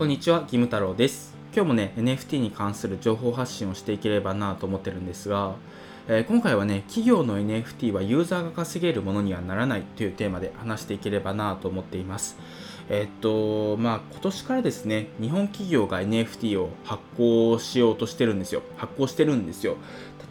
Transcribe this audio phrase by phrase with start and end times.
[0.00, 1.34] こんにちは、義務太郎です。
[1.54, 5.56] 今日もね、NFT に関する情報発信をしていければなと思ってるんですが、
[6.08, 12.38] えー、今回はね、企業の NFT はユーザーが稼げるものにはならないというテーマで話していければなと思っています。
[12.92, 18.62] え、っと、まあ、今年からですね、日本企業が NFT を発行しようとしてるんですよ。
[18.76, 19.76] 発行してるんですよ。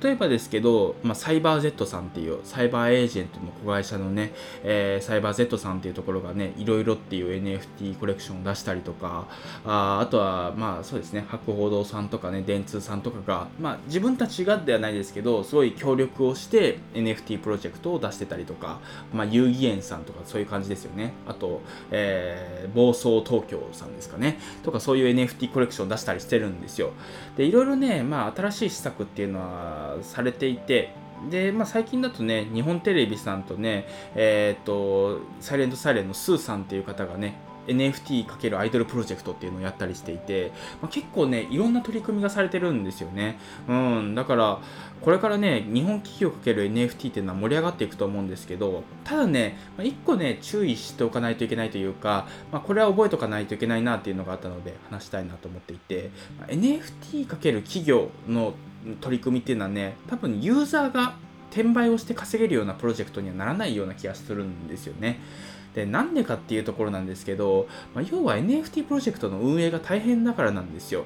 [0.01, 4.31] 例えばですけど、まあ、サイバー Z さんっていうサイバーエージェントの子会社のね、
[4.63, 9.27] えー、サイバー Z さんっていうところがねいろいろっていう NFT コレクションを出したりとか
[9.65, 18.79] ああとはまあそうですね博報堂さんとかね電通さんとかが、まあ、自分たちがではないですけどすごい協力をして NFT プロジェクトを出してたりとか、
[19.13, 24.39] まあ、遊戯園さんとかそういう感じですよねあと、えー、暴走東京さんですかね。
[24.63, 26.91] とかそういう NFT コレクションを出したりしてるんですよ。
[27.37, 30.93] でいろいろね、まあ、新しい施策っていうのはされていて
[31.29, 37.35] で、まあ、最近だとね日本テレビさんとねえっ、とサイレントサイレンのスーさんっていう方がね
[37.69, 43.37] NFT× アイドルプロジェクトっていうのをやったりしていて、まあ、結構ねいろんな取り組みがされてるんですよね。
[43.67, 44.15] うん。
[44.15, 44.59] だから
[45.01, 58.53] これからね日本企業 ×NFT っていうのは盛り上がっていくと思うんですけどただね、まあ、1個ね注意しておかないといけないというか、まあ、これは覚えておかないといけないなっていうのがあったので話したいなと思っていて、ま NFT× 企業の
[59.01, 61.15] 取り組みっていうのはね多分ユーザーが
[61.51, 65.19] 転売をして稼げるようなプロジェクトにはならないような気がするんですよね。
[65.73, 71.05] でなんでかっていうところなんですけど、まあ、要は NFT プロジェクトの運営が大変だからなんですよ。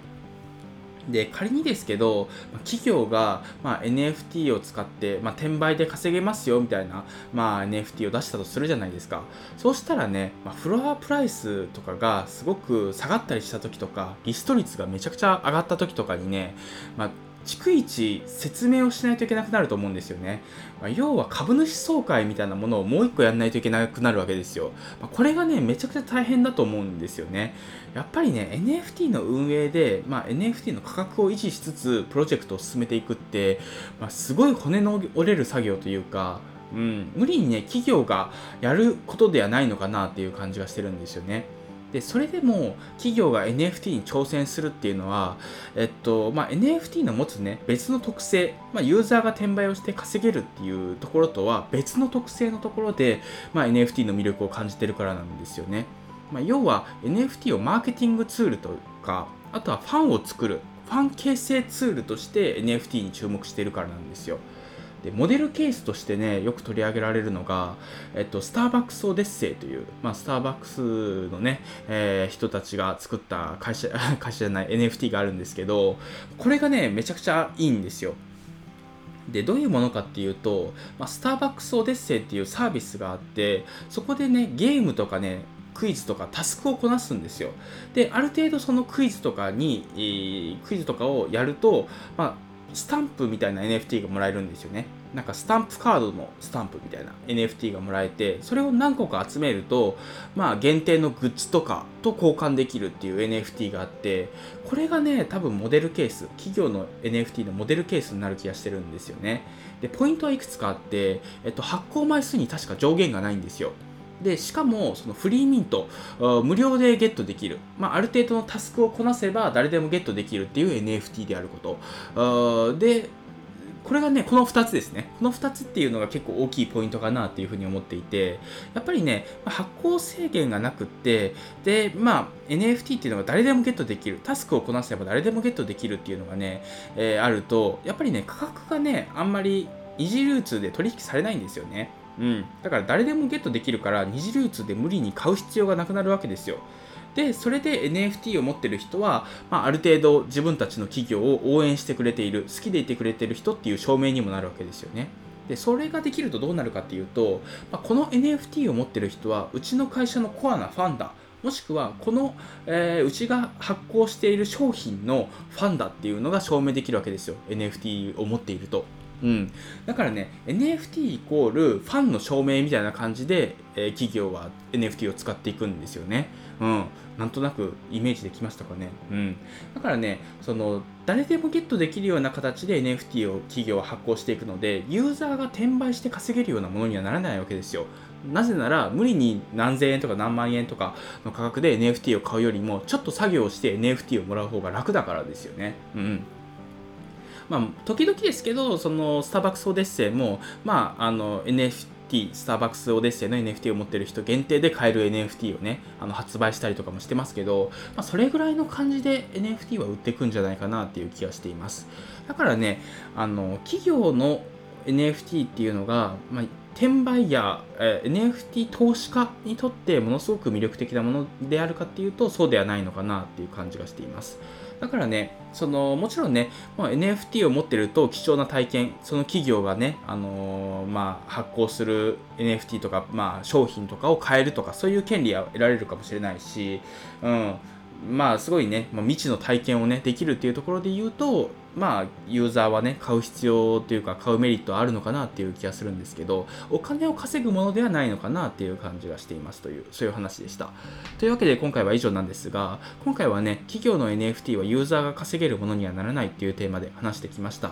[1.09, 2.29] で仮にですけど
[2.63, 9.23] 企業が、まあ、NFT を使って、まあ、転売で稼げますよみたいな、まあ、NFT を出したとするじゃないですか
[9.57, 16.55] そうしたらね、まあ、フロアプライスとかがすごく下がったりした時とかリスト率がめちゃくちゃ上がった時とかにね、
[16.97, 17.09] まあ
[17.45, 20.41] 逐一説明をしないといけなくなると思うんですよね。
[20.81, 24.71] まあ、要は株主総会みたいなものをもう一個やらないといけなくなるわけですよ。
[25.01, 27.53] まあ、これがね、めちゃくちゃ大変だと思うんですよね。
[27.93, 33.59] やっぱりね、NFT の運営で、まあ、NFT の価格を維持しつつ、プロジェクトを進めていくって、
[33.99, 36.39] まあ、すごい骨の折れる作業というか、
[36.73, 41.45] うん、無理にね、企業がやることではないのかなっていう感じがしてるんですよね。
[41.93, 45.37] でそれでも企業が NFT に挑戦するっていうのは、
[45.75, 53.21] えっとまあ、NFT の持つね別の特性、まあ、ユーザーが転売をして稼げるっていうところとは別の特性のところで、
[53.53, 55.85] まあ、NFT の魅力を感じてるからなんですよね、
[56.31, 58.71] まあ、要は NFT をマーケティングツールと
[59.03, 64.39] かあとはファンを作るファン形成ツールとして NFT に注目してるからなんですよ。
[65.03, 67.75] でモデルケースとしてねよく取り上げられるのが、
[68.15, 75.97] えっと、スターバックスオデッセイという、まあ、スターバックスのね、えー、人たちが作った会社 会社じゃない NFT があるんですけど
[76.37, 78.13] これがねめちゃくちゃいいんですよ
[79.29, 87.49] でどういうものかっていうと、まあ、スターバックスオデッセイっていうサービスがあってそこでねゲームとかねクイズとかタスクをこなすんですよ。
[87.93, 91.87] で、ある程度そのクイズとかに、えー、クイズとかをやると、
[92.17, 94.85] まあ、スタンプみたいな NFT がもらえるんですよね。
[95.13, 99.97] なんかスタンプカードのスタンプみたいな NFT がもらえて、それを何個か集めると、
[100.35, 104.29] まあ限定のグッズとかと交換できるっていう NFT があって、
[104.65, 109.43] これがね、多分モデルケース、企業の NFT のモデルケースになる気がしてるんですよね。
[109.81, 113.73] で、ポイントはいくつかあって、えっと、発行枚数に確か上限がないんですよ。
[114.23, 115.87] でしかもそのフリーミント
[116.43, 121.77] 無料でゲットできる、まあ、ある程度のタスクをこなせば誰でもゲットできるっていう NFT であるこ
[122.15, 123.09] とで
[123.83, 125.09] これがね、この2つですね。
[125.19, 128.39] この2つっていうのが結構大きいポイントかなっていうふうに思っていて、
[128.73, 131.35] やっぱりね、発行制限がなくって、
[131.65, 136.63] で、まあ、NFT っていうのが誰でもゲットできる、タスクをこなせば誰でもゲットできるっていうのがね、
[136.95, 139.67] えー、あると、やっぱりね、価格がね、あんまり
[139.97, 141.91] 二次流通で取引されないんですよね。
[142.19, 146.57] うん、だから誰でもゲットできるから二次流通で無理に買う必要がなくなるわけですよ。
[147.15, 155.09] でそれで NFT を持ってる人は、まあ、ある程度自分たちの企業を応援してくれている好きでいてくれてる人っていう証明にもなるわけですよね。
[155.47, 161.11] でそれができるとどうなるかっていうと、まあ、この NFT を持ってる人はうちの会社のコアなファンだ
[161.43, 162.33] もしくはこの、
[162.65, 168.85] えー、うちが発行している商品のファンだっていうのが証明できるわけですよ NFT を持っていると。
[169.23, 169.51] うん、
[169.85, 176.27] だからね NFT イコールファンの証明みたいな感じで、えー、企業は NFT を使っていくんですよね。
[176.59, 176.85] うん、
[177.17, 178.89] なんとなくイメージできましたかね。
[179.09, 179.37] うん、
[179.73, 187.85] だからねその誰でもゲットできるような形で NFT を企業は発行していくのでユーザーが転売して稼げるようなものにはならないわけですよ。
[188.29, 195.75] なぜなら無理に何千円とか何万円とかの価格で NFT を買うよりもちょっと作業して NFT をもらう方が楽だからですよね。
[195.95, 196.23] うん
[197.49, 211.87] まあ、時々ですけど、そのスターバックスオデッセイも、まあ、あの NFT、スターバックスオデッセイの NFT を持ってる人限定で買える NFT をね、あの発売したりとかもしてますけど、まあ、それぐらいの感じで NFT は売ってくんじゃないかなっていう気がしています。
[212.27, 212.81] だからね、
[213.15, 214.41] あの企業の
[214.85, 224.39] NFT っていうのが、まあ、転売や、えー、NFT 投資家にとってものすごく魅力的なものであるかっていうとそうではないのかなっていう感じがしています。
[224.79, 236.81] だからねそのもちろんね、まあ、NFT を持ってると貴重な体験その企業がね、あのー、まあ、発行する NFT とか、まあ、商品とかを買えるとかそういう権利は得られるかもしれないし、
[237.21, 237.55] うん、
[238.09, 250.69] まあすごいね、まあ、未知の体験をねできるっていうところで言うとまあユーザーはね買う必要というか買うメリットはあるのかなっていう気がするんですけどお金を稼ぐものではないのかなっていう感じがしていますというそういう話でした。
[251.19, 257.71] というわけで今回は以上なんですが今回はね企業の NFT はユーザーが稼げるものにはならないっていうテーマで話してきました。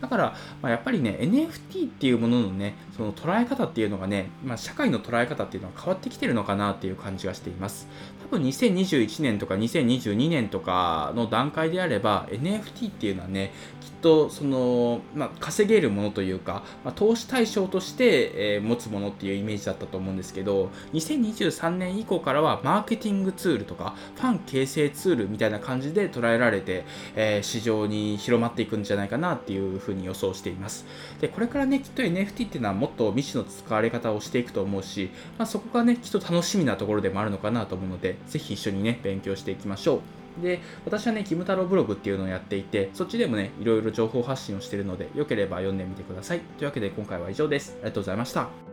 [0.00, 7.88] だから、まあ、やっぱりね NFT っていうもののねその捉え方っていうのがね、まあ、社会の捉え方っていうのは変わってきてるのかなっていう感じがしています。
[8.30, 26.84] 多分2021年とか2022年とかの段階であれば NFT っていうのはねねきっとその、まあ、稼げるものというか、まあ、投資対象として、えー、持つものっていうイメージだったと思うんですけど2023年以降からはマーケティングツールとかファン形成ツールみたいな感じで捉えられて、
[27.16, 30.86] えー、市場に広まっていくんじゃないかなっていうふうに予想しています。
[31.20, 40.19] でこれからねきっと NFT っていうのはもっと未知の使われ方をしていくと思うし、まあ、そこがねきっと楽しみなところでもあるのかなと思うのでぜひ一緒にね勉強していきましょう。
[40.42, 46.40] で、私はね、キム太郎ブログっていうのをやっていて、そっちでもね、いろいろ情報発信をしているので、よければ読んでみてください。
[46.40, 47.72] というわけで今回は以上です。
[47.76, 48.69] ありがとうございました。